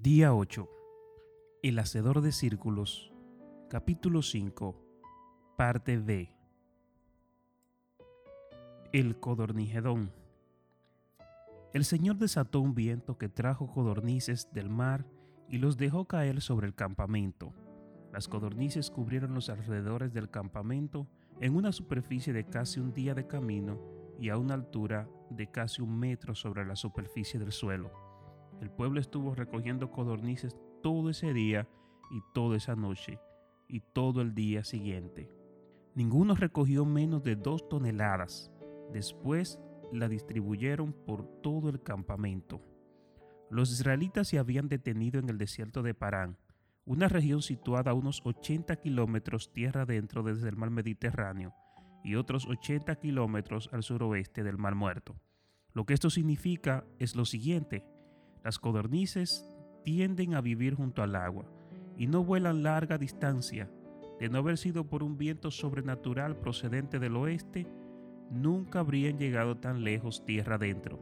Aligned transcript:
Día 0.00 0.34
8. 0.34 0.68
El 1.62 1.78
Hacedor 1.78 2.22
de 2.22 2.32
Círculos. 2.32 3.12
Capítulo 3.68 4.22
5. 4.22 4.74
Parte 5.56 5.98
B. 5.98 6.34
El 8.92 9.20
Codornigedón. 9.20 10.10
El 11.72 11.84
Señor 11.84 12.16
desató 12.16 12.60
un 12.60 12.74
viento 12.74 13.16
que 13.16 13.28
trajo 13.28 13.70
codornices 13.70 14.48
del 14.52 14.70
mar 14.70 15.06
y 15.48 15.58
los 15.58 15.76
dejó 15.76 16.06
caer 16.06 16.40
sobre 16.40 16.66
el 16.66 16.74
campamento. 16.74 17.52
Las 18.12 18.26
codornices 18.26 18.90
cubrieron 18.90 19.34
los 19.34 19.50
alrededores 19.50 20.12
del 20.12 20.30
campamento 20.30 21.06
en 21.40 21.54
una 21.54 21.70
superficie 21.70 22.32
de 22.32 22.46
casi 22.46 22.80
un 22.80 22.92
día 22.92 23.14
de 23.14 23.28
camino 23.28 23.78
y 24.18 24.30
a 24.30 24.38
una 24.38 24.54
altura 24.54 25.08
de 25.30 25.48
casi 25.48 25.80
un 25.80 25.96
metro 25.96 26.34
sobre 26.34 26.64
la 26.64 26.76
superficie 26.76 27.38
del 27.38 27.52
suelo. 27.52 28.01
El 28.62 28.70
pueblo 28.70 29.00
estuvo 29.00 29.34
recogiendo 29.34 29.90
codornices 29.90 30.56
todo 30.84 31.10
ese 31.10 31.32
día 31.32 31.68
y 32.12 32.20
toda 32.32 32.56
esa 32.56 32.76
noche 32.76 33.18
y 33.66 33.80
todo 33.80 34.22
el 34.22 34.36
día 34.36 34.62
siguiente. 34.62 35.28
Ninguno 35.96 36.36
recogió 36.36 36.84
menos 36.84 37.24
de 37.24 37.34
dos 37.34 37.68
toneladas. 37.68 38.52
Después 38.92 39.58
la 39.92 40.08
distribuyeron 40.08 40.92
por 40.92 41.26
todo 41.42 41.70
el 41.70 41.82
campamento. 41.82 42.62
Los 43.50 43.72
israelitas 43.72 44.28
se 44.28 44.38
habían 44.38 44.68
detenido 44.68 45.18
en 45.18 45.28
el 45.28 45.38
desierto 45.38 45.82
de 45.82 45.94
Parán, 45.94 46.38
una 46.84 47.08
región 47.08 47.42
situada 47.42 47.90
a 47.90 47.94
unos 47.94 48.22
80 48.24 48.76
kilómetros 48.76 49.52
tierra 49.52 49.82
adentro 49.82 50.22
desde 50.22 50.48
el 50.48 50.56
mar 50.56 50.70
Mediterráneo 50.70 51.52
y 52.04 52.14
otros 52.14 52.46
80 52.46 52.94
kilómetros 53.00 53.68
al 53.72 53.82
suroeste 53.82 54.44
del 54.44 54.56
mar 54.56 54.76
Muerto. 54.76 55.16
Lo 55.72 55.84
que 55.84 55.94
esto 55.94 56.10
significa 56.10 56.84
es 57.00 57.16
lo 57.16 57.24
siguiente, 57.24 57.84
las 58.42 58.58
codornices 58.58 59.46
tienden 59.84 60.34
a 60.34 60.40
vivir 60.40 60.74
junto 60.74 61.02
al 61.02 61.16
agua 61.16 61.44
y 61.96 62.06
no 62.06 62.24
vuelan 62.24 62.62
larga 62.62 62.98
distancia. 62.98 63.70
De 64.18 64.28
no 64.28 64.38
haber 64.38 64.58
sido 64.58 64.88
por 64.88 65.02
un 65.02 65.18
viento 65.18 65.50
sobrenatural 65.50 66.36
procedente 66.36 66.98
del 66.98 67.16
oeste, 67.16 67.66
nunca 68.30 68.80
habrían 68.80 69.18
llegado 69.18 69.56
tan 69.56 69.84
lejos 69.84 70.24
tierra 70.24 70.56
adentro. 70.56 71.00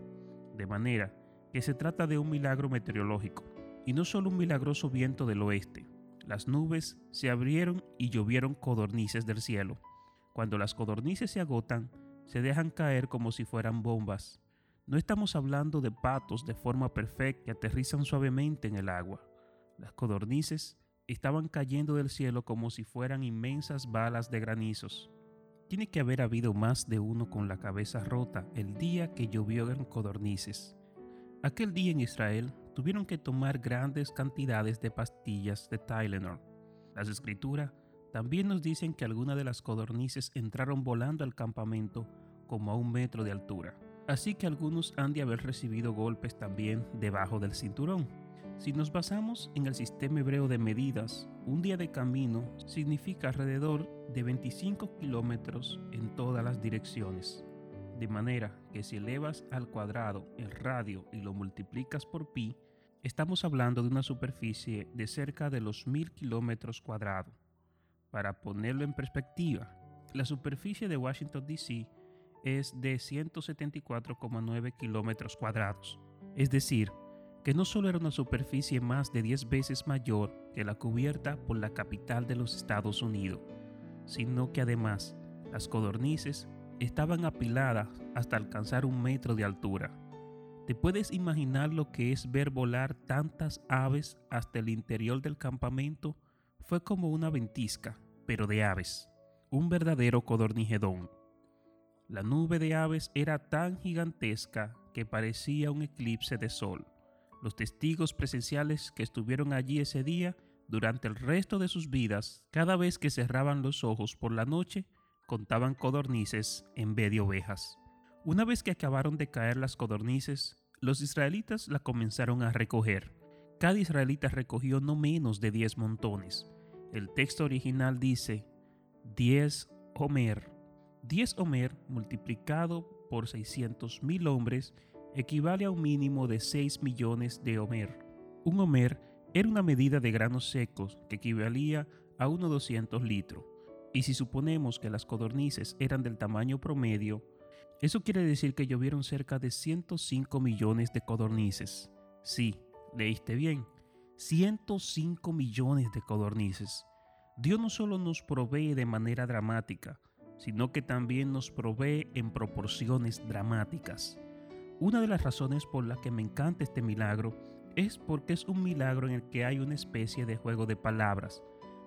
De 0.57 0.67
manera 0.67 1.15
que 1.53 1.63
se 1.63 1.75
trata 1.75 2.07
de 2.07 2.19
un 2.19 2.31
milagro 2.31 2.69
meteorológico, 2.69 3.45
y 3.87 3.93
no 3.93 4.05
solo 4.05 4.31
un 4.31 4.37
milagroso 4.37 4.91
viento 4.91 5.27
del 5.27 5.43
oeste. 5.43 5.87
Las 6.27 6.47
nubes 6.47 6.99
se 7.11 7.31
abrieron 7.31 7.83
y 7.99 8.11
llovieron 8.11 8.55
codornices 8.55 9.27
del 9.27 9.41
cielo. 9.41 9.81
Cuando 10.33 10.59
las 10.59 10.75
codornices 10.75 11.31
se 11.31 11.41
agotan, 11.41 11.91
se 12.27 12.41
dejan 12.41 12.71
caer 12.71 13.09
como 13.09 13.33
si 13.33 13.45
fueran 13.45 13.83
bombas. 13.83 14.41
No 14.91 14.99
estamos 14.99 15.37
hablando 15.37 15.81
de 15.81 15.93
patos 15.93 16.45
de 16.45 16.53
forma 16.53 16.93
perfecta 16.93 17.45
que 17.45 17.53
aterrizan 17.53 18.05
suavemente 18.05 18.67
en 18.67 18.75
el 18.75 18.89
agua. 18.89 19.25
Las 19.79 19.93
codornices 19.93 20.81
estaban 21.07 21.47
cayendo 21.47 21.95
del 21.95 22.11
cielo 22.11 22.45
como 22.45 22.71
si 22.71 22.83
fueran 22.83 23.23
inmensas 23.23 23.89
balas 23.89 24.33
de 24.33 24.41
granizos. 24.41 25.09
Tiene 25.69 25.89
que 25.89 26.01
haber 26.01 26.21
habido 26.21 26.55
más 26.55 26.89
de 26.89 26.99
uno 26.99 27.31
con 27.31 27.47
la 27.47 27.59
cabeza 27.59 28.03
rota 28.03 28.49
el 28.57 28.75
día 28.79 29.15
que 29.15 29.29
llovió 29.29 29.71
en 29.71 29.85
codornices. 29.85 30.77
Aquel 31.45 31.73
día 31.73 31.93
en 31.93 32.01
Israel 32.01 32.53
tuvieron 32.75 33.07
que 33.07 33.17
tomar 33.17 33.61
grandes 33.61 34.11
cantidades 34.11 34.81
de 34.81 34.91
pastillas 34.91 35.71
de 35.71 35.79
Tylenol. 35.79 36.41
Las 36.97 37.09
escrituras 37.09 37.71
también 38.13 38.49
nos 38.49 38.61
dicen 38.61 38.95
que 38.95 39.05
algunas 39.05 39.37
de 39.37 39.45
las 39.45 39.63
codornices 39.63 40.33
entraron 40.35 40.83
volando 40.83 41.23
al 41.23 41.37
campamento 41.37 42.09
como 42.49 42.73
a 42.73 42.75
un 42.75 42.91
metro 42.91 43.23
de 43.23 43.31
altura. 43.31 43.79
Así 44.11 44.35
que 44.35 44.49
algunos 44.49 44.93
han 44.97 45.13
de 45.13 45.23
haber 45.23 45.45
recibido 45.45 45.93
golpes 45.93 46.37
también 46.37 46.85
debajo 46.95 47.39
del 47.39 47.55
cinturón. 47.55 48.09
Si 48.59 48.73
nos 48.73 48.91
basamos 48.91 49.53
en 49.55 49.69
el 49.69 49.77
sistema 49.77 50.19
hebreo 50.19 50.49
de 50.49 50.59
medidas, 50.59 51.29
un 51.47 51.63
día 51.63 51.77
de 51.77 51.93
camino 51.93 52.43
significa 52.67 53.29
alrededor 53.29 53.89
de 54.13 54.25
25 54.25 54.99
kilómetros 54.99 55.79
en 55.93 56.17
todas 56.17 56.43
las 56.43 56.61
direcciones. 56.61 57.45
De 58.01 58.09
manera 58.09 58.59
que 58.73 58.83
si 58.83 58.97
elevas 58.97 59.45
al 59.53 59.69
cuadrado 59.69 60.27
el 60.37 60.51
radio 60.51 61.07
y 61.13 61.21
lo 61.21 61.33
multiplicas 61.33 62.05
por 62.05 62.33
pi, 62.33 62.57
estamos 63.05 63.45
hablando 63.45 63.81
de 63.81 63.91
una 63.91 64.03
superficie 64.03 64.89
de 64.93 65.07
cerca 65.07 65.51
de 65.51 65.61
los 65.61 65.87
1000 65.87 66.11
kilómetros 66.11 66.83
cuadrados. 66.83 67.33
Para 68.11 68.41
ponerlo 68.41 68.83
en 68.83 68.93
perspectiva, 68.93 69.73
la 70.15 70.25
superficie 70.25 70.89
de 70.89 70.97
Washington, 70.97 71.47
D.C. 71.47 71.87
es 72.45 72.81
de 72.81 72.95
174,9 72.95 74.77
kilómetros 74.77 75.37
cuadrados. 75.37 75.99
Es 76.37 76.51
decir, 76.51 76.91
que 77.45 77.55
no 77.55 77.65
solo 77.65 77.89
era 77.89 77.99
una 77.99 78.11
superficie 78.11 78.81
más 78.81 79.13
de 79.13 79.23
10 79.23 79.49
veces 79.49 79.87
mayor 79.87 80.37
que 80.55 80.65
la 80.65 80.75
cubierta 80.75 81.37
por 81.37 81.57
la 81.57 81.71
capital 81.71 82.27
de 82.27 82.37
los 82.37 82.55
Estados 82.55 83.03
Unidos, 83.03 83.41
sino 84.05 84.53
que 84.53 84.61
además 84.61 85.17
las 85.51 85.69
codornices 85.69 86.49
estaban 86.81 87.25
apiladas 87.25 87.89
hasta 88.15 88.37
alcanzar 88.37 88.85
un 88.85 89.03
metro 89.03 89.35
de 89.35 89.45
altura. 89.45 89.95
¿Te 90.67 90.75
puedes 90.75 91.13
imaginar 91.13 91.73
lo 91.73 91.91
que 91.91 92.13
es 92.13 92.31
ver 92.31 92.51
volar 92.51 92.95
tantas 92.95 93.61
aves 93.69 94.19
hasta 94.31 94.59
el 94.61 94.69
interior 94.69 95.21
del 95.21 95.37
campamento? 95.37 96.17
Fue 96.61 96.83
como 96.83 97.09
una 97.09 97.31
ventisca, 97.31 97.99
pero 98.27 98.47
de 98.47 98.63
aves, 98.63 99.09
un 99.51 99.69
verdadero 99.69 100.23
codornigedón. 100.23 101.11
La 102.11 102.25
nube 102.25 102.59
de 102.59 102.75
aves 102.75 103.13
era 103.15 103.39
tan 103.39 103.79
gigantesca 103.79 104.75
que 104.93 105.07
parecía 105.07 105.71
un 105.71 105.83
eclipse 105.83 106.39
de 106.39 106.51
sol. 106.51 106.85
Los 107.41 107.55
testigos 107.55 108.15
presenciales 108.15 108.91
que 108.97 109.05
estuvieron 109.05 109.53
allí 109.53 109.79
ese 109.79 110.03
día, 110.03 110.37
durante 110.67 111.07
el 111.07 111.15
resto 111.15 111.61
de 111.61 111.69
sus 111.69 111.89
vidas, 111.89 112.43
cada 112.51 112.75
vez 112.75 112.99
que 112.99 113.11
cerraban 113.11 113.63
los 113.63 113.85
ojos 113.85 114.17
por 114.17 114.33
la 114.33 114.45
noche, 114.45 114.87
contaban 115.29 115.77
codornices 115.77 116.65
en 116.75 116.97
vez 116.97 117.13
de 117.13 117.21
ovejas. 117.21 117.79
Una 118.25 118.45
vez 118.45 118.65
que 118.65 118.73
acabaron 118.73 119.17
de 119.17 119.31
caer 119.31 119.57
las 119.57 119.77
codornices, 119.77 120.57
los 120.81 121.03
israelitas 121.03 121.69
la 121.69 121.79
comenzaron 121.79 122.43
a 122.43 122.51
recoger. 122.51 123.15
Cada 123.61 123.79
israelita 123.79 124.27
recogió 124.27 124.81
no 124.81 124.97
menos 124.97 125.41
de 125.41 125.53
10 125.53 125.79
montones. 125.79 126.51
El 126.93 127.09
texto 127.15 127.45
original 127.45 128.01
dice 128.01 128.45
10 129.15 129.69
Homer. 129.95 130.50
10 131.03 131.39
Homer 131.39 131.77
multiplicado 131.89 132.89
por 133.09 133.29
600 133.29 134.03
mil 134.03 134.27
hombres 134.29 134.75
equivale 135.15 135.65
a 135.65 135.71
un 135.71 135.83
mínimo 135.83 136.27
de 136.27 136.41
6 136.41 136.83
millones 136.83 137.43
de 137.43 137.59
Homer. 137.59 137.99
Un 138.45 138.61
Homer 138.61 139.01
era 139.35 139.49
una 139.49 139.63
medida 139.63 140.01
de 140.01 140.11
granos 140.11 140.51
secos 140.51 140.99
que 141.09 141.17
equivalía 141.17 141.87
a 142.19 142.29
unos 142.29 142.51
200 142.51 143.03
litros. 143.03 143.45
Y 143.93 144.03
si 144.03 144.15
suponemos 144.15 144.79
que 144.79 144.91
las 144.91 145.05
codornices 145.05 145.77
eran 145.81 146.03
del 146.03 146.19
tamaño 146.19 146.61
promedio, 146.61 147.25
eso 147.81 148.03
quiere 148.03 148.23
decir 148.23 148.55
que 148.55 148.67
llovieron 148.67 149.03
cerca 149.03 149.39
de 149.39 149.51
105 149.51 150.39
millones 150.39 150.93
de 150.93 151.01
codornices. 151.01 151.91
Sí, 152.23 152.57
leíste 152.97 153.35
bien, 153.35 153.67
105 154.17 155.33
millones 155.33 155.91
de 155.93 156.03
codornices. 156.03 156.85
Dios 157.39 157.59
no 157.59 157.71
solo 157.71 157.99
nos 157.99 158.23
provee 158.23 158.75
de 158.75 158.85
manera 158.85 159.27
dramática, 159.27 159.99
sino 160.41 160.73
que 160.73 160.81
también 160.81 161.33
nos 161.33 161.51
provee 161.51 162.09
en 162.15 162.31
proporciones 162.31 163.23
dramáticas. 163.29 164.19
Una 164.81 165.03
de 165.03 165.07
las 165.07 165.23
razones 165.23 165.67
por 165.67 165.85
las 165.85 165.99
que 165.99 166.11
me 166.11 166.23
encanta 166.23 166.65
este 166.65 166.81
milagro 166.81 167.37
es 167.77 167.99
porque 167.99 168.33
es 168.33 168.49
un 168.49 168.63
milagro 168.63 169.07
en 169.07 169.13
el 169.13 169.23
que 169.25 169.45
hay 169.45 169.59
una 169.59 169.75
especie 169.75 170.25
de 170.25 170.39
juego 170.39 170.65
de 170.65 170.77
palabras. 170.77 171.43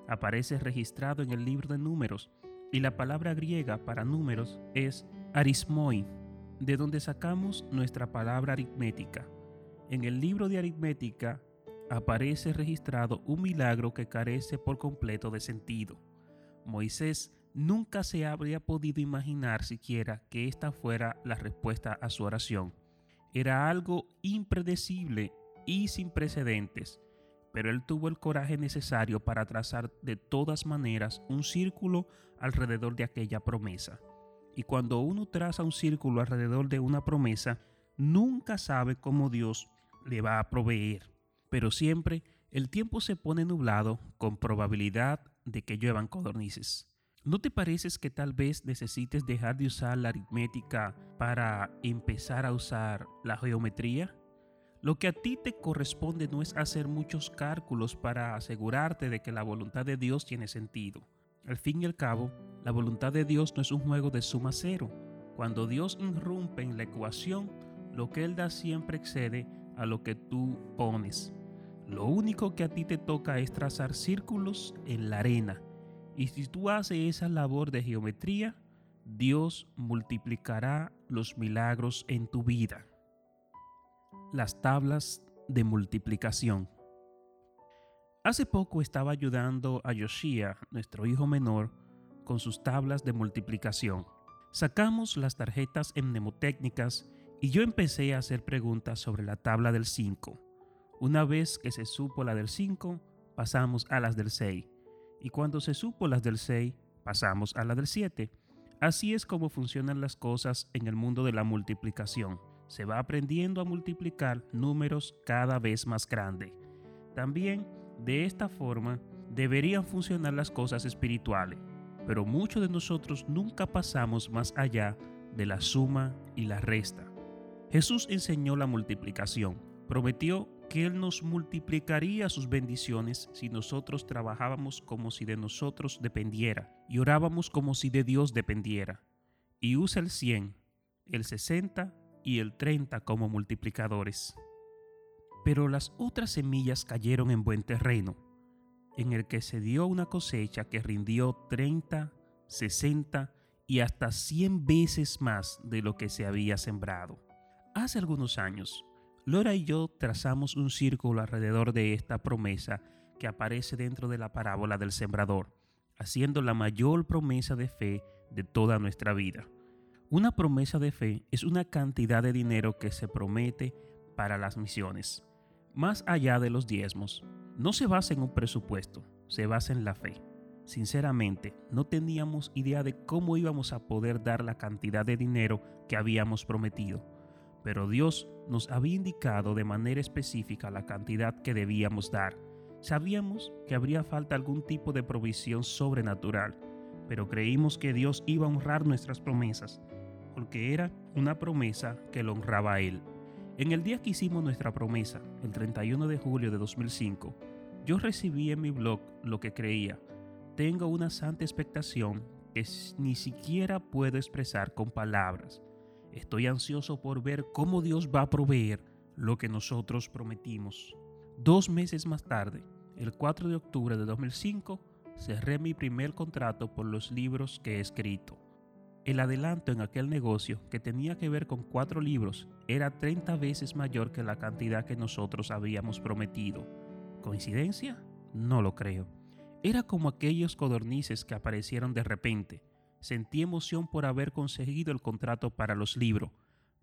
Aparece 0.08 0.60
registrado 0.60 1.24
en 1.24 1.32
el 1.32 1.44
libro 1.44 1.68
de 1.68 1.80
números 1.80 2.30
y 2.72 2.80
la 2.80 2.96
palabra 2.96 3.34
griega 3.34 3.84
para 3.84 4.06
números 4.06 4.62
es 4.76 5.08
arismoi, 5.34 6.06
de 6.60 6.78
donde 6.78 7.00
sacamos 7.00 7.66
nuestra 7.72 8.12
palabra 8.12 8.54
aritmética. 8.54 9.28
En 9.90 10.04
el 10.04 10.20
libro 10.20 10.48
de 10.48 10.60
aritmética 10.60 11.42
aparece 11.90 12.54
registrado 12.54 13.24
un 13.26 13.42
milagro 13.42 13.96
que 13.96 14.08
carece 14.08 14.60
por 14.60 14.78
completo 14.78 15.32
de 15.32 15.40
sentido. 15.40 16.00
Moisés 16.66 17.32
nunca 17.54 18.04
se 18.04 18.26
habría 18.26 18.60
podido 18.60 19.02
imaginar 19.02 19.64
siquiera 19.64 20.24
que 20.30 20.48
esta 20.48 20.72
fuera 20.72 21.20
la 21.24 21.36
respuesta 21.36 21.98
a 22.02 22.10
su 22.10 22.24
oración. 22.24 22.74
Era 23.34 23.70
algo 23.70 24.08
impredecible 24.22 25.34
y 25.66 25.88
sin 25.88 26.12
precedentes, 26.12 27.00
pero 27.52 27.70
él 27.70 27.84
tuvo 27.86 28.08
el 28.08 28.20
coraje 28.20 28.58
necesario 28.58 29.20
para 29.20 29.46
trazar 29.46 29.92
de 30.02 30.16
todas 30.16 30.66
maneras 30.66 31.22
un 31.30 31.44
círculo 31.44 32.08
alrededor 32.40 32.96
de 32.96 33.04
aquella 33.04 33.40
promesa. 33.40 34.00
Y 34.56 34.64
cuando 34.64 35.00
uno 35.00 35.26
traza 35.26 35.64
un 35.64 35.72
círculo 35.72 36.22
alrededor 36.22 36.70
de 36.70 36.80
una 36.80 37.04
promesa, 37.04 37.60
nunca 37.98 38.58
sabe 38.58 38.96
cómo 38.96 39.30
Dios 39.30 39.70
le 40.06 40.22
va 40.22 40.40
a 40.40 40.50
proveer. 40.50 41.12
Pero 41.50 41.72
siempre 41.72 42.24
el 42.52 42.70
tiempo 42.70 43.02
se 43.02 43.16
pone 43.16 43.46
nublado 43.46 44.00
con 44.18 44.38
probabilidad 44.38 45.22
de 45.46 45.64
que 45.64 45.78
lluevan 45.78 46.08
codornices. 46.08 46.93
¿No 47.26 47.40
te 47.40 47.50
pareces 47.50 48.00
que 48.00 48.10
tal 48.10 48.34
vez 48.34 48.66
necesites 48.66 49.26
dejar 49.26 49.56
de 49.56 49.68
usar 49.68 49.98
la 49.98 50.10
aritmética 50.10 50.94
para 51.18 51.72
empezar 51.82 52.46
a 52.46 52.52
usar 52.52 53.08
la 53.24 53.38
geometría? 53.38 54.14
Lo 54.82 54.96
que 55.00 55.08
a 55.08 55.14
ti 55.14 55.40
te 55.42 55.54
corresponde 55.54 56.28
no 56.28 56.42
es 56.42 56.54
hacer 56.58 56.90
muchos 56.90 57.30
cálculos 57.30 57.96
para 57.96 58.36
asegurarte 58.36 59.10
de 59.10 59.22
que 59.22 59.32
la 59.32 59.42
voluntad 59.42 59.86
de 59.86 59.96
Dios 59.96 60.26
tiene 60.26 60.50
sentido. 60.50 61.08
Al 61.48 61.56
fin 61.56 61.82
y 61.82 61.86
al 61.86 61.96
cabo, 61.96 62.30
la 62.66 62.74
voluntad 62.74 63.14
de 63.14 63.24
Dios 63.24 63.54
no 63.56 63.62
es 63.62 63.72
un 63.72 63.80
juego 63.80 64.10
de 64.10 64.22
suma 64.22 64.52
cero. 64.52 64.92
Cuando 65.38 65.66
Dios 65.66 65.98
irrumpe 66.02 66.62
en 66.62 66.76
la 66.76 66.84
ecuación, 66.84 67.50
lo 67.94 68.10
que 68.10 68.26
Él 68.26 68.36
da 68.36 68.50
siempre 68.50 68.98
excede 68.98 69.48
a 69.78 69.86
lo 69.86 70.04
que 70.04 70.16
tú 70.16 70.76
pones. 70.76 71.34
Lo 71.88 72.04
único 72.04 72.54
que 72.54 72.66
a 72.66 72.70
ti 72.70 72.84
te 72.84 72.98
toca 72.98 73.40
es 73.40 73.54
trazar 73.54 73.94
círculos 73.94 74.76
en 74.86 75.10
la 75.10 75.20
arena. 75.20 75.62
Y 76.16 76.28
si 76.28 76.46
tú 76.46 76.70
haces 76.70 76.98
esa 76.98 77.30
labor 77.30 77.72
de 77.72 77.82
geometría, 77.84 78.56
Dios 79.06 79.68
multiplicará 79.76 80.92
los 81.10 81.38
milagros 81.38 82.06
en 82.08 82.28
tu 82.28 82.44
vida. 82.44 82.86
Las 84.32 84.62
tablas 84.62 85.22
de 85.48 85.64
multiplicación. 85.64 86.70
Hace 88.24 88.46
poco 88.46 88.82
estaba 88.82 89.12
ayudando 89.12 89.82
a 89.84 89.92
Yoshia, 89.92 90.58
nuestro 90.72 91.06
hijo 91.06 91.28
menor, 91.28 91.72
con 92.24 92.40
sus 92.40 92.64
tablas 92.64 93.04
de 93.04 93.12
multiplicación. 93.12 94.06
Sacamos 94.52 95.18
las 95.18 95.36
tarjetas 95.36 95.94
mnemotécnicas 95.96 97.10
y 97.42 97.50
yo 97.50 97.62
empecé 97.64 98.14
a 98.14 98.20
hacer 98.20 98.46
preguntas 98.46 99.00
sobre 99.00 99.24
la 99.24 99.36
tabla 99.36 99.72
del 99.72 99.86
5. 99.86 100.40
Una 101.02 101.26
vez 101.26 101.60
que 101.60 101.72
se 101.72 101.86
supo 101.86 102.24
la 102.24 102.34
del 102.36 102.48
5, 102.48 103.02
pasamos 103.36 103.86
a 103.90 104.00
las 104.00 104.16
del 104.16 104.30
6. 104.30 104.73
Y 105.24 105.30
cuando 105.30 105.62
se 105.62 105.74
supo 105.74 106.08
las 106.08 106.22
del 106.22 106.38
6, 106.38 106.74
pasamos 107.04 107.56
a 107.56 107.64
la 107.64 107.74
del 107.76 107.88
7. 107.88 108.30
Así 108.82 109.14
es 109.14 109.26
como 109.26 109.48
funcionan 109.48 110.02
las 110.02 110.18
cosas 110.18 110.70
en 110.74 110.86
el 110.86 110.96
mundo 110.96 111.24
de 111.24 111.32
la 111.32 111.46
multiplicación. 111.46 112.40
Se 112.68 112.84
va 112.84 113.00
aprendiendo 113.00 113.62
a 113.62 113.66
multiplicar 113.66 114.44
números 114.52 115.16
cada 115.26 115.60
vez 115.60 115.88
más 115.88 116.08
grandes. 116.08 116.52
También, 117.16 117.66
de 118.04 118.26
esta 118.26 118.50
forma, 118.50 119.00
deberían 119.30 119.86
funcionar 119.86 120.34
las 120.34 120.52
cosas 120.52 120.84
espirituales, 120.84 121.58
pero 122.06 122.26
muchos 122.26 122.62
de 122.62 122.68
nosotros 122.68 123.26
nunca 123.30 123.66
pasamos 123.66 124.30
más 124.30 124.54
allá 124.58 124.98
de 125.38 125.46
la 125.46 125.62
suma 125.62 126.14
y 126.36 126.48
la 126.48 126.60
resta. 126.60 127.06
Jesús 127.72 128.08
enseñó 128.10 128.58
la 128.58 128.68
multiplicación, 128.68 129.58
prometió 129.88 130.50
Él 130.74 131.00
nos 131.00 131.22
multiplicaría 131.22 132.30
sus 132.30 132.50
bendiciones 132.50 133.30
si 133.34 133.50
nosotros 133.50 134.08
trabajábamos 134.08 134.82
como 134.82 135.12
si 135.12 135.24
de 135.24 135.38
nosotros 135.38 136.00
dependiera 136.02 136.76
y 136.90 137.00
orábamos 137.00 137.50
como 137.50 137.76
si 137.76 137.90
de 137.90 138.04
Dios 138.04 138.34
dependiera. 138.34 139.04
Y 139.60 139.76
usa 139.78 140.02
el 140.02 140.10
100, 140.10 140.56
el 141.12 141.24
60 141.24 141.94
y 142.24 142.40
el 142.40 142.58
30 142.58 143.02
como 143.02 143.30
multiplicadores. 143.30 144.36
Pero 145.46 145.68
las 145.68 145.94
otras 145.98 146.32
semillas 146.32 146.86
cayeron 146.86 147.30
en 147.30 147.44
buen 147.44 147.64
terreno, 147.64 148.18
en 148.98 149.14
el 149.14 149.28
que 149.28 149.42
se 149.42 149.60
dio 149.60 149.86
una 149.86 150.08
cosecha 150.08 150.70
que 150.70 150.82
rindió 150.82 151.46
30, 151.50 152.14
60 152.48 153.34
y 153.68 153.80
hasta 153.80 154.12
100 154.12 154.66
veces 154.66 155.22
más 155.22 155.60
de 155.64 155.82
lo 155.82 155.98
que 155.98 156.10
se 156.10 156.26
había 156.26 156.58
sembrado. 156.58 157.20
Hace 157.76 158.00
algunos 158.00 158.38
años, 158.38 158.86
Lora 159.26 159.56
y 159.56 159.64
yo 159.64 159.88
trazamos 159.88 160.58
un 160.58 160.70
círculo 160.70 161.22
alrededor 161.22 161.72
de 161.72 161.94
esta 161.94 162.22
promesa 162.22 162.82
que 163.18 163.28
aparece 163.28 163.78
dentro 163.78 164.10
de 164.10 164.18
la 164.18 164.34
parábola 164.34 164.78
del 164.78 164.92
sembrador, 164.92 165.56
haciendo 165.98 166.42
la 166.42 166.54
mayor 166.54 167.08
promesa 167.08 167.56
de 167.56 167.70
fe 167.70 168.04
de 168.32 168.44
toda 168.44 168.80
nuestra 168.80 169.14
vida. 169.14 169.48
Una 170.10 170.36
promesa 170.36 170.78
de 170.78 170.92
fe 170.92 171.26
es 171.32 171.46
una 171.46 171.64
cantidad 171.64 172.22
de 172.22 172.34
dinero 172.34 172.78
que 172.78 172.92
se 172.92 173.08
promete 173.08 173.74
para 174.18 174.38
las 174.38 174.58
misiones. 174.58 175.24
Más 175.74 176.04
allá 176.06 176.42
de 176.42 176.50
los 176.50 176.68
diezmos, 176.68 177.24
no 177.56 177.72
se 177.72 177.88
basa 177.88 178.14
en 178.14 178.24
un 178.24 178.34
presupuesto, 178.34 179.06
se 179.30 179.48
basa 179.48 179.72
en 179.72 179.86
la 179.86 179.96
fe. 179.96 180.22
Sinceramente, 180.66 181.56
no 181.72 181.86
teníamos 181.86 182.52
idea 182.56 182.84
de 182.84 183.06
cómo 183.06 183.38
íbamos 183.38 183.72
a 183.72 183.88
poder 183.88 184.22
dar 184.22 184.44
la 184.44 184.58
cantidad 184.58 185.06
de 185.06 185.16
dinero 185.16 185.64
que 185.88 185.96
habíamos 185.96 186.46
prometido 186.46 187.13
pero 187.64 187.88
Dios 187.88 188.28
nos 188.48 188.70
había 188.70 188.96
indicado 188.96 189.56
de 189.56 189.64
manera 189.64 190.02
específica 190.02 190.70
la 190.70 190.86
cantidad 190.86 191.42
que 191.42 191.54
debíamos 191.54 192.12
dar. 192.12 192.38
Sabíamos 192.82 193.54
que 193.68 193.76
habría 193.76 194.04
falta 194.04 194.36
algún 194.36 194.66
tipo 194.66 194.92
de 194.92 195.04
provisión 195.04 195.64
sobrenatural, 195.64 196.56
pero 197.08 197.30
creímos 197.30 197.78
que 197.78 197.94
Dios 197.94 198.24
iba 198.26 198.46
a 198.46 198.50
honrar 198.50 198.86
nuestras 198.86 199.22
promesas, 199.22 199.82
porque 200.34 200.74
era 200.74 200.92
una 201.16 201.40
promesa 201.40 201.98
que 202.12 202.24
lo 202.24 202.34
honraba 202.34 202.80
Él. 202.80 203.02
En 203.58 203.72
el 203.72 203.84
día 203.84 204.02
que 204.02 204.10
hicimos 204.10 204.44
nuestra 204.44 204.74
promesa, 204.74 205.22
el 205.44 205.52
31 205.52 206.08
de 206.08 206.18
julio 206.18 206.52
de 206.52 206.58
2005, 206.58 207.36
yo 207.86 208.00
recibí 208.00 208.52
en 208.52 208.62
mi 208.62 208.72
blog 208.72 209.00
lo 209.24 209.40
que 209.40 209.54
creía. 209.54 210.00
Tengo 210.56 210.88
una 210.88 211.10
santa 211.10 211.44
expectación 211.44 212.24
que 212.54 212.66
ni 212.98 213.16
siquiera 213.16 213.80
puedo 213.80 214.18
expresar 214.18 214.74
con 214.74 214.92
palabras. 214.92 215.62
Estoy 216.14 216.48
ansioso 216.48 217.02
por 217.02 217.24
ver 217.24 217.46
cómo 217.54 217.82
Dios 217.82 218.10
va 218.14 218.22
a 218.22 218.30
proveer 218.30 218.86
lo 219.16 219.38
que 219.38 219.50
nosotros 219.50 220.10
prometimos. 220.10 220.96
Dos 221.40 221.70
meses 221.70 222.06
más 222.06 222.24
tarde, 222.24 222.64
el 222.96 223.14
4 223.14 223.50
de 223.50 223.56
octubre 223.56 223.98
de 223.98 224.06
2005, 224.06 224.80
cerré 225.16 225.58
mi 225.58 225.74
primer 225.74 226.14
contrato 226.14 226.74
por 226.74 226.86
los 226.86 227.12
libros 227.12 227.60
que 227.64 227.78
he 227.78 227.80
escrito. 227.80 228.38
El 229.06 229.20
adelanto 229.20 229.72
en 229.72 229.82
aquel 229.82 230.08
negocio, 230.10 230.62
que 230.70 230.80
tenía 230.80 231.18
que 231.18 231.30
ver 231.30 231.48
con 231.48 231.64
cuatro 231.64 232.00
libros, 232.00 232.48
era 232.68 233.00
30 233.00 233.36
veces 233.36 233.76
mayor 233.76 234.12
que 234.12 234.24
la 234.24 234.38
cantidad 234.38 234.86
que 234.86 234.96
nosotros 234.96 235.52
habíamos 235.52 236.00
prometido. 236.00 236.68
¿Coincidencia? 237.22 238.02
No 238.34 238.62
lo 238.62 238.76
creo. 238.76 239.08
Era 239.64 239.84
como 239.84 240.10
aquellos 240.10 240.56
codornices 240.56 241.26
que 241.26 241.34
aparecieron 241.34 241.94
de 241.94 242.04
repente, 242.04 242.62
Sentí 243.04 243.42
emoción 243.42 243.90
por 243.90 244.06
haber 244.06 244.32
conseguido 244.32 244.94
el 244.94 245.02
contrato 245.02 245.50
para 245.50 245.76
los 245.76 245.98
libros, 245.98 246.32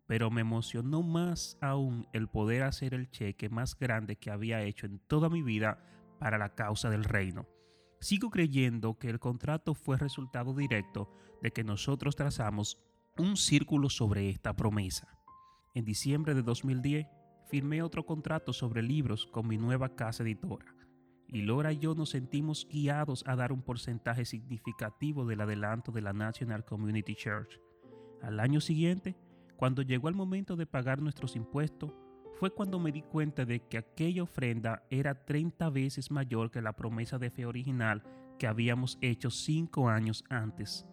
pero 0.06 0.30
me 0.30 0.42
emocionó 0.42 1.02
más 1.02 1.56
aún 1.62 2.06
el 2.12 2.28
poder 2.28 2.64
hacer 2.64 2.92
el 2.92 3.10
cheque 3.10 3.48
más 3.48 3.74
grande 3.74 4.16
que 4.16 4.30
había 4.30 4.60
hecho 4.60 4.84
en 4.84 4.98
toda 4.98 5.30
mi 5.30 5.40
vida 5.40 5.82
para 6.18 6.36
la 6.36 6.54
causa 6.54 6.90
del 6.90 7.04
reino. 7.04 7.46
Sigo 8.00 8.28
creyendo 8.28 8.98
que 8.98 9.08
el 9.08 9.18
contrato 9.18 9.72
fue 9.72 9.96
resultado 9.96 10.52
directo 10.52 11.10
de 11.40 11.52
que 11.52 11.64
nosotros 11.64 12.16
trazamos 12.16 12.78
un 13.16 13.38
círculo 13.38 13.88
sobre 13.88 14.28
esta 14.28 14.54
promesa. 14.54 15.08
En 15.74 15.86
diciembre 15.86 16.34
de 16.34 16.42
2010 16.42 17.06
firmé 17.48 17.82
otro 17.82 18.04
contrato 18.04 18.52
sobre 18.52 18.82
libros 18.82 19.24
con 19.24 19.48
mi 19.48 19.56
nueva 19.56 19.96
casa 19.96 20.22
editora 20.22 20.79
y 21.32 21.42
Laura 21.42 21.72
y 21.72 21.78
yo 21.78 21.94
nos 21.94 22.10
sentimos 22.10 22.66
guiados 22.68 23.22
a 23.26 23.36
dar 23.36 23.52
un 23.52 23.62
porcentaje 23.62 24.24
significativo 24.24 25.24
del 25.24 25.40
adelanto 25.40 25.92
de 25.92 26.02
la 26.02 26.12
National 26.12 26.64
Community 26.64 27.14
Church. 27.14 27.60
Al 28.20 28.40
año 28.40 28.60
siguiente, 28.60 29.16
cuando 29.56 29.82
llegó 29.82 30.08
el 30.08 30.14
momento 30.14 30.56
de 30.56 30.66
pagar 30.66 31.00
nuestros 31.00 31.36
impuestos, 31.36 31.92
fue 32.38 32.50
cuando 32.50 32.80
me 32.80 32.90
di 32.90 33.02
cuenta 33.02 33.44
de 33.44 33.60
que 33.60 33.78
aquella 33.78 34.22
ofrenda 34.22 34.82
era 34.90 35.24
30 35.24 35.70
veces 35.70 36.10
mayor 36.10 36.50
que 36.50 36.62
la 36.62 36.72
promesa 36.72 37.18
de 37.18 37.30
fe 37.30 37.46
original 37.46 38.02
que 38.38 38.46
habíamos 38.46 38.98
hecho 39.00 39.30
cinco 39.30 39.88
años 39.88 40.24
antes. 40.30 40.86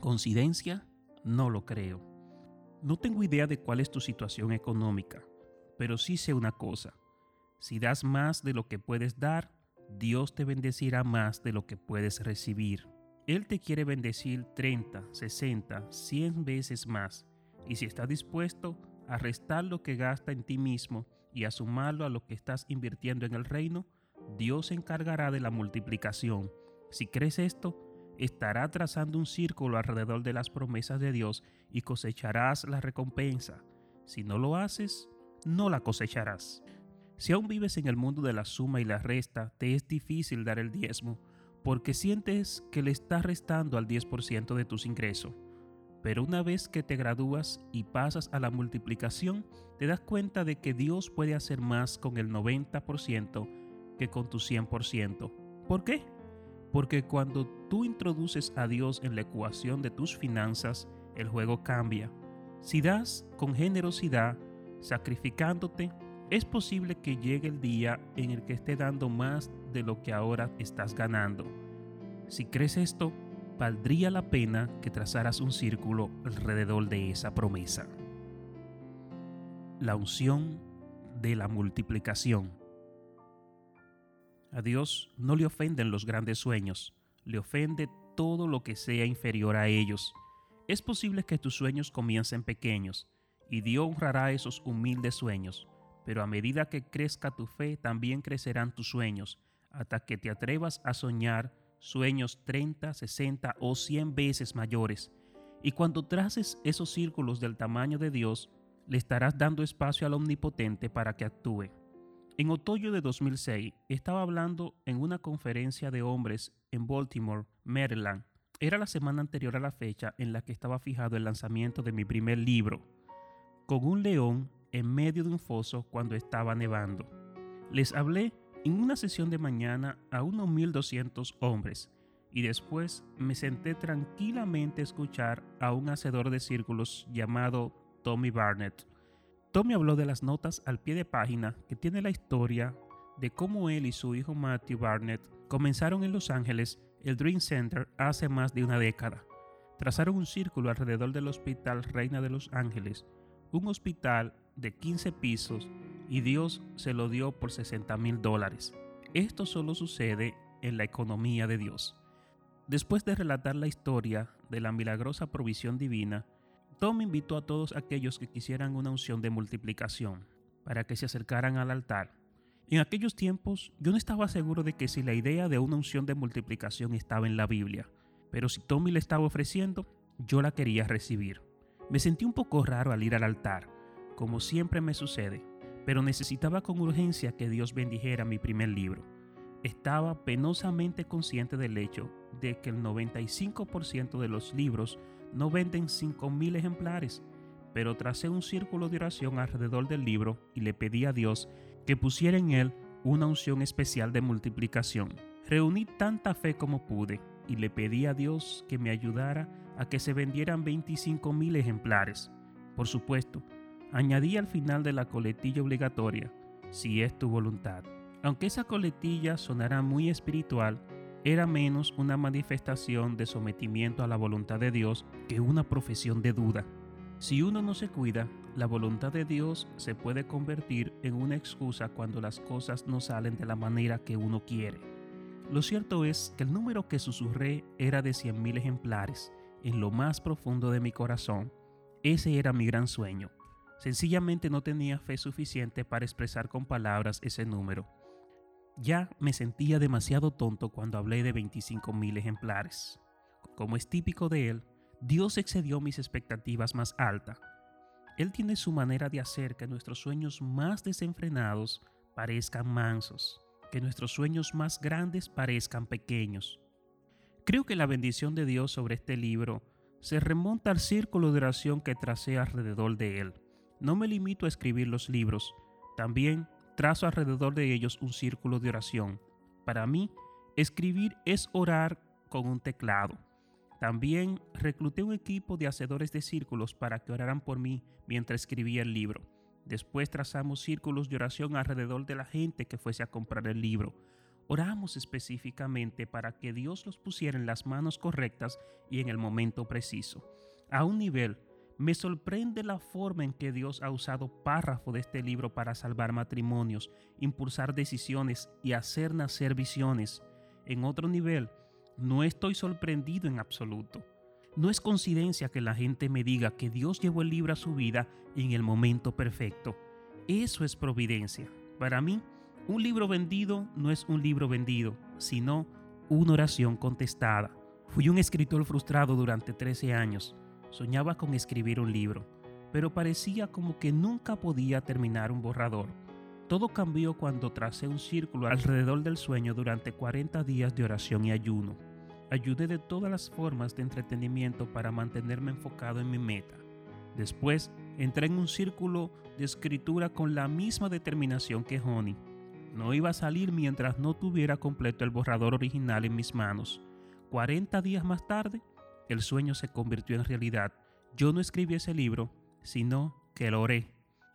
¿Coincidencia? 0.00 0.86
No 1.24 1.50
lo 1.50 1.66
creo. 1.66 2.00
No 2.82 2.96
tengo 2.96 3.22
idea 3.22 3.46
de 3.46 3.58
cuál 3.58 3.80
es 3.80 3.90
tu 3.90 4.00
situación 4.00 4.52
económica, 4.52 5.24
pero 5.76 5.98
sí 5.98 6.16
sé 6.16 6.32
una 6.32 6.52
cosa. 6.52 6.94
Si 7.58 7.78
das 7.78 8.04
más 8.04 8.42
de 8.42 8.54
lo 8.54 8.68
que 8.68 8.78
puedes 8.78 9.18
dar, 9.18 9.53
Dios 9.90 10.34
te 10.34 10.44
bendecirá 10.44 11.04
más 11.04 11.42
de 11.42 11.52
lo 11.52 11.66
que 11.66 11.76
puedes 11.76 12.20
recibir. 12.20 12.88
Él 13.26 13.46
te 13.46 13.58
quiere 13.58 13.84
bendecir 13.84 14.44
30, 14.54 15.08
60, 15.12 15.90
100 15.90 16.44
veces 16.44 16.86
más. 16.86 17.26
Y 17.66 17.76
si 17.76 17.86
estás 17.86 18.08
dispuesto 18.08 18.78
a 19.08 19.18
restar 19.18 19.64
lo 19.64 19.82
que 19.82 19.96
gasta 19.96 20.32
en 20.32 20.44
ti 20.44 20.58
mismo 20.58 21.06
y 21.32 21.44
a 21.44 21.50
sumarlo 21.50 22.04
a 22.04 22.10
lo 22.10 22.24
que 22.26 22.34
estás 22.34 22.66
invirtiendo 22.68 23.24
en 23.24 23.34
el 23.34 23.44
reino, 23.44 23.86
Dios 24.36 24.66
se 24.66 24.74
encargará 24.74 25.30
de 25.30 25.40
la 25.40 25.50
multiplicación. 25.50 26.50
Si 26.90 27.06
crees 27.06 27.38
esto, 27.38 28.14
estará 28.18 28.70
trazando 28.70 29.18
un 29.18 29.26
círculo 29.26 29.78
alrededor 29.78 30.22
de 30.22 30.32
las 30.32 30.50
promesas 30.50 31.00
de 31.00 31.12
Dios 31.12 31.42
y 31.70 31.82
cosecharás 31.82 32.64
la 32.68 32.80
recompensa. 32.80 33.62
Si 34.06 34.22
no 34.22 34.38
lo 34.38 34.56
haces, 34.56 35.08
no 35.44 35.70
la 35.70 35.80
cosecharás. 35.80 36.62
Si 37.16 37.32
aún 37.32 37.48
vives 37.48 37.76
en 37.76 37.86
el 37.86 37.96
mundo 37.96 38.22
de 38.22 38.32
la 38.32 38.44
suma 38.44 38.80
y 38.80 38.84
la 38.84 38.98
resta, 38.98 39.52
te 39.58 39.74
es 39.74 39.86
difícil 39.86 40.44
dar 40.44 40.58
el 40.58 40.70
diezmo, 40.70 41.18
porque 41.62 41.94
sientes 41.94 42.64
que 42.70 42.82
le 42.82 42.90
estás 42.90 43.24
restando 43.24 43.78
al 43.78 43.86
10% 43.86 44.54
de 44.54 44.64
tus 44.64 44.86
ingresos. 44.86 45.32
Pero 46.02 46.22
una 46.22 46.42
vez 46.42 46.68
que 46.68 46.82
te 46.82 46.96
gradúas 46.96 47.62
y 47.72 47.84
pasas 47.84 48.28
a 48.32 48.38
la 48.38 48.50
multiplicación, 48.50 49.46
te 49.78 49.86
das 49.86 50.00
cuenta 50.00 50.44
de 50.44 50.56
que 50.56 50.74
Dios 50.74 51.10
puede 51.10 51.34
hacer 51.34 51.60
más 51.62 51.96
con 51.96 52.18
el 52.18 52.28
90% 52.28 53.48
que 53.98 54.08
con 54.08 54.28
tu 54.28 54.38
100%. 54.38 55.32
¿Por 55.66 55.84
qué? 55.84 56.04
Porque 56.72 57.04
cuando 57.04 57.46
tú 57.70 57.84
introduces 57.84 58.52
a 58.56 58.68
Dios 58.68 59.00
en 59.02 59.14
la 59.14 59.22
ecuación 59.22 59.80
de 59.80 59.90
tus 59.90 60.18
finanzas, 60.18 60.88
el 61.16 61.28
juego 61.28 61.62
cambia. 61.62 62.10
Si 62.60 62.82
das 62.82 63.24
con 63.36 63.54
generosidad, 63.54 64.36
sacrificándote, 64.80 65.90
es 66.34 66.44
posible 66.44 66.96
que 66.96 67.16
llegue 67.16 67.46
el 67.46 67.60
día 67.60 68.00
en 68.16 68.32
el 68.32 68.42
que 68.42 68.54
esté 68.54 68.74
dando 68.74 69.08
más 69.08 69.52
de 69.72 69.84
lo 69.84 70.02
que 70.02 70.12
ahora 70.12 70.50
estás 70.58 70.92
ganando. 70.92 71.46
Si 72.26 72.44
crees 72.46 72.76
esto, 72.76 73.12
valdría 73.56 74.10
la 74.10 74.30
pena 74.30 74.68
que 74.82 74.90
trazaras 74.90 75.40
un 75.40 75.52
círculo 75.52 76.10
alrededor 76.24 76.88
de 76.88 77.10
esa 77.10 77.34
promesa. 77.34 77.86
La 79.78 79.94
unción 79.94 80.58
de 81.22 81.36
la 81.36 81.46
multiplicación. 81.46 82.50
A 84.50 84.60
Dios 84.60 85.10
no 85.16 85.36
le 85.36 85.46
ofenden 85.46 85.92
los 85.92 86.04
grandes 86.04 86.38
sueños, 86.38 86.94
le 87.24 87.38
ofende 87.38 87.88
todo 88.16 88.48
lo 88.48 88.64
que 88.64 88.74
sea 88.74 89.04
inferior 89.04 89.54
a 89.54 89.68
ellos. 89.68 90.12
Es 90.66 90.82
posible 90.82 91.22
que 91.22 91.38
tus 91.38 91.54
sueños 91.54 91.92
comiencen 91.92 92.42
pequeños, 92.42 93.08
y 93.48 93.60
Dios 93.60 93.86
honrará 93.86 94.32
esos 94.32 94.62
humildes 94.64 95.14
sueños, 95.14 95.68
pero 96.04 96.22
a 96.22 96.26
medida 96.26 96.68
que 96.68 96.82
crezca 96.82 97.30
tu 97.30 97.46
fe, 97.46 97.76
también 97.76 98.22
crecerán 98.22 98.74
tus 98.74 98.88
sueños, 98.88 99.38
hasta 99.70 100.00
que 100.00 100.16
te 100.16 100.30
atrevas 100.30 100.80
a 100.84 100.94
soñar 100.94 101.52
sueños 101.78 102.40
30, 102.44 102.94
60 102.94 103.56
o 103.60 103.74
100 103.74 104.14
veces 104.14 104.54
mayores. 104.54 105.10
Y 105.62 105.72
cuando 105.72 106.06
traces 106.06 106.58
esos 106.64 106.90
círculos 106.90 107.40
del 107.40 107.56
tamaño 107.56 107.98
de 107.98 108.10
Dios, 108.10 108.50
le 108.86 108.98
estarás 108.98 109.36
dando 109.36 109.62
espacio 109.62 110.06
al 110.06 110.14
Omnipotente 110.14 110.90
para 110.90 111.16
que 111.16 111.24
actúe. 111.24 111.70
En 112.36 112.50
otoño 112.50 112.90
de 112.90 113.00
2006 113.00 113.72
estaba 113.88 114.22
hablando 114.22 114.74
en 114.84 115.00
una 115.00 115.18
conferencia 115.18 115.90
de 115.90 116.02
hombres 116.02 116.52
en 116.70 116.86
Baltimore, 116.86 117.46
Maryland. 117.62 118.24
Era 118.60 118.76
la 118.76 118.86
semana 118.86 119.20
anterior 119.20 119.56
a 119.56 119.60
la 119.60 119.72
fecha 119.72 120.14
en 120.18 120.32
la 120.32 120.42
que 120.42 120.52
estaba 120.52 120.78
fijado 120.78 121.16
el 121.16 121.24
lanzamiento 121.24 121.82
de 121.82 121.92
mi 121.92 122.04
primer 122.04 122.38
libro, 122.38 122.82
con 123.66 123.84
un 123.84 124.02
león 124.02 124.50
en 124.74 124.92
medio 124.92 125.22
de 125.22 125.30
un 125.30 125.38
foso 125.38 125.84
cuando 125.84 126.16
estaba 126.16 126.56
nevando. 126.56 127.08
Les 127.70 127.94
hablé 127.94 128.32
en 128.64 128.80
una 128.80 128.96
sesión 128.96 129.30
de 129.30 129.38
mañana 129.38 129.98
a 130.10 130.24
unos 130.24 130.48
1200 130.48 131.36
hombres 131.40 131.92
y 132.32 132.42
después 132.42 133.04
me 133.16 133.36
senté 133.36 133.76
tranquilamente 133.76 134.80
a 134.80 134.84
escuchar 134.84 135.44
a 135.60 135.72
un 135.72 135.90
hacedor 135.90 136.28
de 136.28 136.40
círculos 136.40 137.06
llamado 137.12 137.72
Tommy 138.02 138.30
Barnett. 138.30 138.84
Tommy 139.52 139.74
habló 139.74 139.94
de 139.94 140.06
las 140.06 140.24
notas 140.24 140.60
al 140.66 140.80
pie 140.80 140.96
de 140.96 141.04
página 141.04 141.54
que 141.68 141.76
tiene 141.76 142.02
la 142.02 142.10
historia 142.10 142.74
de 143.18 143.30
cómo 143.30 143.70
él 143.70 143.86
y 143.86 143.92
su 143.92 144.16
hijo 144.16 144.34
Matthew 144.34 144.78
Barnett 144.80 145.20
comenzaron 145.46 146.02
en 146.02 146.10
Los 146.10 146.30
Ángeles 146.30 146.80
el 147.04 147.16
Dream 147.16 147.38
Center 147.38 147.86
hace 147.96 148.28
más 148.28 148.52
de 148.52 148.64
una 148.64 148.80
década. 148.80 149.22
Trazaron 149.78 150.16
un 150.16 150.26
círculo 150.26 150.68
alrededor 150.70 151.12
del 151.12 151.28
Hospital 151.28 151.84
Reina 151.84 152.20
de 152.20 152.30
Los 152.30 152.52
Ángeles, 152.52 153.06
un 153.52 153.68
hospital 153.68 154.34
de 154.56 154.72
15 154.72 155.12
pisos 155.12 155.68
y 156.08 156.20
Dios 156.20 156.62
se 156.76 156.94
lo 156.94 157.08
dio 157.08 157.32
por 157.32 157.50
60 157.50 157.96
mil 157.96 158.22
dólares. 158.22 158.74
Esto 159.14 159.46
solo 159.46 159.74
sucede 159.74 160.34
en 160.62 160.76
la 160.76 160.84
economía 160.84 161.46
de 161.46 161.58
Dios. 161.58 161.96
Después 162.66 163.04
de 163.04 163.14
relatar 163.14 163.56
la 163.56 163.66
historia 163.66 164.30
de 164.50 164.60
la 164.60 164.72
milagrosa 164.72 165.26
provisión 165.26 165.78
divina, 165.78 166.24
Tom 166.78 167.00
invitó 167.00 167.36
a 167.36 167.46
todos 167.46 167.74
aquellos 167.76 168.18
que 168.18 168.28
quisieran 168.28 168.74
una 168.74 168.90
unción 168.90 169.22
de 169.22 169.30
multiplicación 169.30 170.26
para 170.64 170.84
que 170.84 170.96
se 170.96 171.06
acercaran 171.06 171.56
al 171.56 171.70
altar. 171.70 172.12
En 172.68 172.80
aquellos 172.80 173.14
tiempos 173.14 173.72
yo 173.78 173.90
no 173.90 173.98
estaba 173.98 174.28
seguro 174.28 174.62
de 174.62 174.72
que 174.72 174.88
si 174.88 175.02
la 175.02 175.12
idea 175.12 175.48
de 175.48 175.58
una 175.58 175.76
unción 175.76 176.06
de 176.06 176.14
multiplicación 176.14 176.94
estaba 176.94 177.26
en 177.26 177.36
la 177.36 177.46
Biblia, 177.46 177.88
pero 178.30 178.48
si 178.48 178.60
Tommy 178.60 178.90
le 178.90 178.98
estaba 178.98 179.26
ofreciendo, 179.26 179.86
yo 180.18 180.42
la 180.42 180.50
quería 180.50 180.84
recibir. 180.84 181.42
Me 181.90 182.00
sentí 182.00 182.24
un 182.24 182.32
poco 182.32 182.64
raro 182.64 182.92
al 182.92 183.02
ir 183.02 183.14
al 183.14 183.24
altar, 183.24 183.68
como 184.14 184.40
siempre 184.40 184.80
me 184.80 184.94
sucede, 184.94 185.44
pero 185.86 186.02
necesitaba 186.02 186.62
con 186.62 186.80
urgencia 186.80 187.32
que 187.32 187.48
Dios 187.48 187.74
bendijera 187.74 188.24
mi 188.24 188.38
primer 188.38 188.68
libro. 188.68 189.04
Estaba 189.62 190.24
penosamente 190.24 191.06
consciente 191.06 191.56
del 191.56 191.78
hecho 191.78 192.10
de 192.40 192.60
que 192.60 192.70
el 192.70 192.82
95% 192.82 194.18
de 194.18 194.28
los 194.28 194.54
libros 194.54 194.98
no 195.32 195.50
venden 195.50 195.86
5.000 195.86 196.56
ejemplares, 196.56 197.22
pero 197.72 197.96
tracé 197.96 198.28
un 198.28 198.42
círculo 198.42 198.88
de 198.88 198.96
oración 198.96 199.38
alrededor 199.38 199.88
del 199.88 200.04
libro 200.04 200.38
y 200.54 200.60
le 200.60 200.74
pedí 200.74 201.06
a 201.06 201.12
Dios 201.12 201.48
que 201.86 201.96
pusiera 201.96 202.38
en 202.38 202.52
él 202.52 202.72
una 203.02 203.26
unción 203.26 203.62
especial 203.62 204.12
de 204.12 204.20
multiplicación. 204.20 205.14
Reuní 205.48 205.84
tanta 205.84 206.34
fe 206.34 206.54
como 206.54 206.86
pude 206.86 207.20
y 207.48 207.56
le 207.56 207.68
pedí 207.68 208.06
a 208.06 208.14
Dios 208.14 208.64
que 208.68 208.78
me 208.78 208.90
ayudara 208.90 209.48
a 209.76 209.88
que 209.88 209.98
se 209.98 210.12
vendieran 210.14 210.64
25.000 210.64 211.56
ejemplares. 211.56 212.30
Por 212.76 212.86
supuesto, 212.86 213.42
Añadí 213.94 214.36
al 214.36 214.48
final 214.48 214.82
de 214.82 214.92
la 214.92 215.04
coletilla 215.04 215.62
obligatoria, 215.62 216.32
si 216.70 217.02
es 217.02 217.16
tu 217.16 217.28
voluntad. 217.28 217.84
Aunque 218.24 218.46
esa 218.46 218.64
coletilla 218.64 219.36
sonará 219.36 219.82
muy 219.82 220.10
espiritual, 220.10 220.82
era 221.22 221.46
menos 221.46 221.94
una 221.96 222.16
manifestación 222.16 223.16
de 223.16 223.26
sometimiento 223.26 224.02
a 224.02 224.08
la 224.08 224.16
voluntad 224.16 224.58
de 224.58 224.72
Dios 224.72 225.06
que 225.28 225.38
una 225.38 225.62
profesión 225.62 226.22
de 226.22 226.32
duda. 226.32 226.66
Si 227.20 227.40
uno 227.40 227.62
no 227.62 227.72
se 227.72 227.88
cuida, 227.88 228.26
la 228.56 228.66
voluntad 228.66 229.12
de 229.12 229.24
Dios 229.24 229.68
se 229.76 229.94
puede 229.94 230.26
convertir 230.26 230.92
en 231.04 231.14
una 231.14 231.36
excusa 231.36 231.88
cuando 231.88 232.20
las 232.20 232.40
cosas 232.40 232.88
no 232.88 232.98
salen 232.98 233.36
de 233.36 233.46
la 233.46 233.54
manera 233.54 234.00
que 234.00 234.16
uno 234.16 234.44
quiere. 234.44 234.80
Lo 235.52 235.62
cierto 235.62 236.04
es 236.04 236.34
que 236.36 236.42
el 236.42 236.52
número 236.52 236.88
que 236.88 236.98
susurré 236.98 237.64
era 237.78 238.02
de 238.02 238.10
100.000 238.10 238.58
ejemplares, 238.58 239.32
en 239.62 239.78
lo 239.78 239.92
más 239.92 240.20
profundo 240.20 240.72
de 240.72 240.80
mi 240.80 240.90
corazón. 240.90 241.52
Ese 242.02 242.40
era 242.40 242.52
mi 242.52 242.66
gran 242.66 242.88
sueño, 242.88 243.30
Sencillamente 243.84 244.48
no 244.48 244.62
tenía 244.62 244.98
fe 244.98 245.18
suficiente 245.18 245.84
para 245.84 246.06
expresar 246.06 246.48
con 246.48 246.64
palabras 246.64 247.20
ese 247.22 247.44
número. 247.44 247.86
Ya 248.78 249.10
me 249.18 249.34
sentía 249.34 249.78
demasiado 249.78 250.30
tonto 250.30 250.70
cuando 250.70 250.96
hablé 250.96 251.22
de 251.22 251.32
25 251.32 251.92
mil 251.92 252.16
ejemplares. 252.16 252.98
Como 253.56 253.76
es 253.76 253.86
típico 253.86 254.30
de 254.30 254.48
él, 254.48 254.64
Dios 255.02 255.36
excedió 255.36 255.82
mis 255.82 255.98
expectativas 255.98 256.74
más 256.74 256.94
altas. 256.96 257.38
Él 258.16 258.32
tiene 258.32 258.56
su 258.56 258.72
manera 258.72 259.10
de 259.10 259.20
hacer 259.20 259.54
que 259.54 259.66
nuestros 259.66 259.98
sueños 259.98 260.40
más 260.40 260.82
desenfrenados 260.82 261.82
parezcan 262.14 262.66
mansos, 262.66 263.38
que 263.70 263.82
nuestros 263.82 264.14
sueños 264.14 264.54
más 264.54 264.80
grandes 264.80 265.28
parezcan 265.28 265.86
pequeños. 265.86 266.58
Creo 267.44 267.64
que 267.64 267.76
la 267.76 267.84
bendición 267.84 268.34
de 268.34 268.46
Dios 268.46 268.72
sobre 268.72 268.94
este 268.94 269.18
libro 269.18 269.62
se 270.00 270.20
remonta 270.20 270.70
al 270.70 270.80
círculo 270.80 271.32
de 271.32 271.36
oración 271.36 271.82
que 271.82 271.94
tracé 271.94 272.38
alrededor 272.38 272.96
de 272.96 273.20
él. 273.20 273.43
No 273.80 273.96
me 273.96 274.08
limito 274.08 274.46
a 274.46 274.48
escribir 274.48 274.88
los 274.88 275.08
libros, 275.08 275.54
también 275.96 276.48
trazo 276.76 277.06
alrededor 277.06 277.54
de 277.54 277.72
ellos 277.72 277.98
un 278.00 278.12
círculo 278.12 278.58
de 278.60 278.68
oración. 278.68 279.20
Para 279.64 279.86
mí, 279.86 280.10
escribir 280.56 281.16
es 281.24 281.48
orar 281.52 281.98
con 282.28 282.46
un 282.46 282.60
teclado. 282.60 283.18
También 283.80 284.40
recluté 284.54 285.02
un 285.02 285.12
equipo 285.12 285.56
de 285.56 285.66
hacedores 285.66 286.12
de 286.12 286.22
círculos 286.22 286.74
para 286.74 287.00
que 287.00 287.12
oraran 287.12 287.40
por 287.40 287.58
mí 287.58 287.82
mientras 288.06 288.42
escribía 288.42 288.82
el 288.82 288.94
libro. 288.94 289.22
Después 289.64 290.10
trazamos 290.10 290.60
círculos 290.60 291.08
de 291.08 291.16
oración 291.16 291.56
alrededor 291.56 292.04
de 292.06 292.14
la 292.14 292.24
gente 292.24 292.66
que 292.66 292.78
fuese 292.78 293.02
a 293.02 293.10
comprar 293.10 293.46
el 293.46 293.60
libro. 293.60 293.94
Oramos 294.46 294.96
específicamente 294.96 296.06
para 296.06 296.32
que 296.32 296.52
Dios 296.52 296.84
los 296.84 296.98
pusiera 296.98 297.38
en 297.38 297.46
las 297.46 297.64
manos 297.66 297.98
correctas 297.98 298.58
y 298.90 299.00
en 299.00 299.08
el 299.08 299.16
momento 299.16 299.66
preciso. 299.66 300.22
A 300.70 300.84
un 300.84 300.98
nivel 300.98 301.38
me 301.78 301.94
sorprende 301.94 302.62
la 302.62 302.78
forma 302.78 303.24
en 303.24 303.32
que 303.32 303.52
Dios 303.52 303.82
ha 303.82 303.90
usado 303.90 304.28
párrafo 304.44 304.92
de 304.92 305.00
este 305.00 305.22
libro 305.22 305.52
para 305.52 305.74
salvar 305.74 306.12
matrimonios, 306.12 306.90
impulsar 307.18 307.74
decisiones 307.74 308.48
y 308.62 308.72
hacer 308.72 309.14
nacer 309.14 309.54
visiones. 309.54 310.22
En 310.66 310.84
otro 310.84 311.08
nivel, 311.08 311.50
no 311.96 312.22
estoy 312.22 312.54
sorprendido 312.54 313.28
en 313.28 313.38
absoluto. 313.38 314.04
No 314.56 314.70
es 314.70 314.80
coincidencia 314.80 315.48
que 315.48 315.60
la 315.60 315.74
gente 315.74 316.08
me 316.08 316.22
diga 316.22 316.52
que 316.52 316.70
Dios 316.70 317.00
llevó 317.00 317.22
el 317.22 317.30
libro 317.30 317.52
a 317.52 317.56
su 317.56 317.74
vida 317.74 318.08
en 318.36 318.52
el 318.52 318.62
momento 318.62 319.16
perfecto. 319.16 319.76
Eso 320.28 320.64
es 320.64 320.76
providencia. 320.76 321.48
Para 321.78 322.00
mí, 322.00 322.22
un 322.68 322.82
libro 322.82 323.08
vendido 323.08 323.68
no 323.76 323.90
es 323.90 324.06
un 324.08 324.22
libro 324.22 324.48
vendido, 324.48 324.96
sino 325.18 325.66
una 326.08 326.34
oración 326.34 326.76
contestada. 326.76 327.50
Fui 327.88 328.08
un 328.08 328.18
escritor 328.18 328.64
frustrado 328.64 329.16
durante 329.16 329.52
13 329.52 329.92
años 329.92 330.36
Soñaba 330.74 331.14
con 331.14 331.34
escribir 331.34 331.78
un 331.78 331.92
libro, 331.92 332.26
pero 332.72 332.92
parecía 332.92 333.46
como 333.46 333.78
que 333.78 333.92
nunca 333.92 334.34
podía 334.34 334.80
terminar 334.80 335.30
un 335.30 335.40
borrador. 335.40 335.86
Todo 336.48 336.68
cambió 336.68 337.14
cuando 337.14 337.52
tracé 337.52 337.86
un 337.86 338.00
círculo 338.00 338.48
alrededor 338.48 339.04
del 339.04 339.16
sueño 339.16 339.54
durante 339.54 339.92
40 339.92 340.42
días 340.42 340.74
de 340.74 340.82
oración 340.82 341.26
y 341.26 341.30
ayuno. 341.30 341.76
Ayudé 342.28 342.66
de 342.66 342.80
todas 342.80 343.08
las 343.08 343.30
formas 343.30 343.76
de 343.76 343.82
entretenimiento 343.82 344.66
para 344.66 344.90
mantenerme 344.90 345.52
enfocado 345.52 346.00
en 346.00 346.10
mi 346.10 346.18
meta. 346.18 346.56
Después 347.16 347.70
entré 347.96 348.26
en 348.26 348.36
un 348.36 348.48
círculo 348.48 349.12
de 349.38 349.44
escritura 349.44 350.08
con 350.08 350.34
la 350.34 350.48
misma 350.48 350.88
determinación 350.88 351.62
que 351.62 351.78
Honey. 351.78 352.16
No 352.74 352.94
iba 352.94 353.10
a 353.10 353.12
salir 353.12 353.52
mientras 353.52 354.00
no 354.00 354.14
tuviera 354.14 354.56
completo 354.56 355.04
el 355.04 355.10
borrador 355.10 355.54
original 355.54 356.04
en 356.04 356.16
mis 356.16 356.34
manos. 356.34 356.80
40 357.30 357.80
días 357.80 358.04
más 358.04 358.26
tarde 358.26 358.60
el 359.08 359.22
sueño 359.22 359.54
se 359.54 359.68
convirtió 359.68 360.16
en 360.16 360.24
realidad. 360.24 360.72
Yo 361.16 361.32
no 361.32 361.40
escribí 361.40 361.74
ese 361.74 361.94
libro, 361.94 362.32
sino 362.62 363.14
que 363.34 363.50
lo 363.50 363.60
oré. 363.60 363.90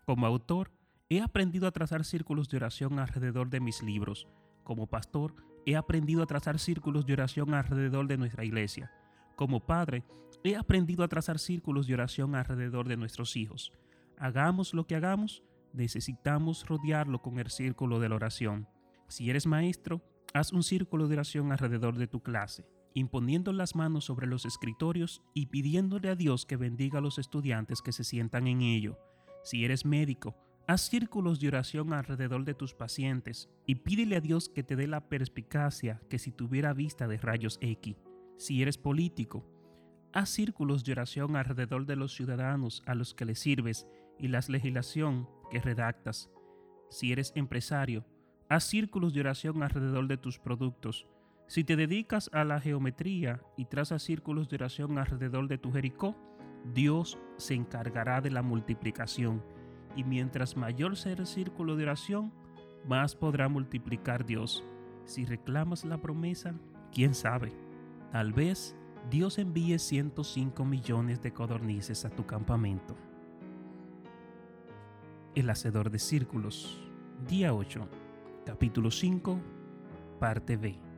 Como 0.06 0.26
autor, 0.26 0.72
he 1.10 1.22
aprendido 1.22 1.68
a 1.68 1.72
trazar 1.72 2.06
círculos 2.06 2.50
de 2.50 2.58
oración 2.58 3.00
alrededor 3.00 3.50
de 3.50 3.60
mis 3.60 3.82
libros. 3.82 4.28
Como 4.64 4.88
pastor, 4.88 5.36
he 5.66 5.76
aprendido 5.76 6.24
a 6.24 6.28
trazar 6.28 6.60
círculos 6.60 7.06
de 7.06 7.14
oración 7.14 7.54
alrededor 7.54 8.08
de 8.08 8.18
nuestra 8.18 8.46
iglesia. 8.46 8.92
Como 9.36 9.66
padre, 9.66 10.04
he 10.44 10.56
aprendido 10.56 11.04
a 11.04 11.08
trazar 11.08 11.40
círculos 11.40 11.88
de 11.88 11.94
oración 11.96 12.36
alrededor 12.36 12.88
de 12.88 12.98
nuestros 12.98 13.36
hijos. 13.36 13.74
Hagamos 14.18 14.74
lo 14.74 14.86
que 14.86 14.96
hagamos, 14.96 15.44
necesitamos 15.74 16.66
rodearlo 16.68 17.22
con 17.22 17.40
el 17.40 17.50
círculo 17.50 18.00
de 18.00 18.10
la 18.10 18.16
oración. 18.16 18.68
Si 19.08 19.30
eres 19.30 19.48
maestro, 19.48 20.02
haz 20.34 20.54
un 20.54 20.64
círculo 20.64 21.08
de 21.08 21.16
oración 21.16 21.52
alrededor 21.52 21.98
de 21.98 22.08
tu 22.08 22.22
clase, 22.22 22.66
imponiendo 23.00 23.52
las 23.54 23.76
manos 23.76 24.06
sobre 24.06 24.28
los 24.28 24.46
escritorios 24.46 25.24
y 25.34 25.48
pidiéndole 25.48 26.10
a 26.10 26.16
Dios 26.16 26.46
que 26.46 26.58
bendiga 26.58 27.00
a 27.00 27.02
los 27.02 27.18
estudiantes 27.18 27.82
que 27.82 27.92
se 27.92 28.04
sientan 28.04 28.48
en 28.48 28.62
ello. 28.62 29.00
Si 29.44 29.66
eres 29.66 29.86
médico, 29.86 30.36
haz 30.68 30.82
círculos 30.82 31.40
de 31.40 31.48
oración 31.48 31.94
alrededor 31.94 32.46
de 32.46 32.54
tus 32.54 32.74
pacientes 32.76 33.50
y 33.66 33.76
pídele 33.76 34.18
a 34.18 34.22
Dios 34.22 34.50
que 34.50 34.64
te 34.64 34.76
dé 34.76 34.88
la 34.88 35.10
perspicacia 35.10 36.02
que 36.10 36.20
si 36.20 36.32
tuviera 36.32 36.74
vista 36.74 37.08
de 37.08 37.18
rayos 37.18 37.58
X. 37.62 37.96
Si 38.38 38.62
eres 38.62 38.78
político, 38.78 39.46
haz 40.14 40.30
círculos 40.30 40.84
de 40.84 40.92
oración 40.92 41.36
alrededor 41.36 41.86
de 41.86 41.96
los 41.96 42.14
ciudadanos 42.14 42.84
a 42.86 42.96
los 42.96 43.14
que 43.14 43.26
le 43.26 43.36
sirves 43.36 43.88
y 44.20 44.28
la 44.28 44.42
legislación 44.48 45.28
que 45.50 45.60
redactas. 45.60 46.30
Si 46.90 47.12
eres 47.12 47.32
empresario, 47.36 48.06
haz 48.50 48.66
círculos 48.66 49.14
de 49.14 49.22
oración 49.22 49.64
alrededor 49.64 50.08
de 50.08 50.18
tus 50.18 50.40
productos. 50.40 51.08
Si 51.50 51.64
te 51.64 51.76
dedicas 51.76 52.30
a 52.32 52.44
la 52.44 52.62
geometría 52.62 53.42
y 53.58 53.66
trazas 53.66 54.04
círculos 54.04 54.50
de 54.50 54.58
oración 54.58 55.00
alrededor 55.00 55.48
de 55.48 55.58
tu 55.58 55.72
Jericó, 55.72 56.16
Dios 56.76 57.18
se 57.38 57.56
encargará 57.56 58.22
de 58.22 58.30
la 58.30 58.44
multiplicación. 58.44 59.44
Y 59.96 60.04
mientras 60.04 60.56
mayor 60.56 60.96
sea 60.96 61.14
el 61.14 61.26
círculo 61.26 61.76
de 61.76 61.86
oración, 61.86 62.32
más 62.86 63.16
podrá 63.16 63.50
multiplicar 63.50 64.28
Dios. 64.28 64.64
Si 65.06 65.26
reclamas 65.26 65.86
la 65.86 66.00
promesa, 66.00 66.54
quién 66.92 67.16
sabe, 67.16 67.52
tal 68.12 68.32
vez 68.32 68.76
Dios 69.10 69.40
envíe 69.40 69.80
105 69.80 70.64
millones 70.66 71.20
de 71.24 71.34
codornices 71.34 72.06
a 72.06 72.12
tu 72.12 72.28
campamento. 72.28 72.96
El 75.34 75.50
Hacedor 75.50 75.90
de 75.90 75.98
Círculos, 75.98 76.80
día 77.28 77.56
8, 77.56 77.90
capítulo 78.46 78.92
5, 78.92 79.40
parte 80.20 80.56
B. 80.56 80.89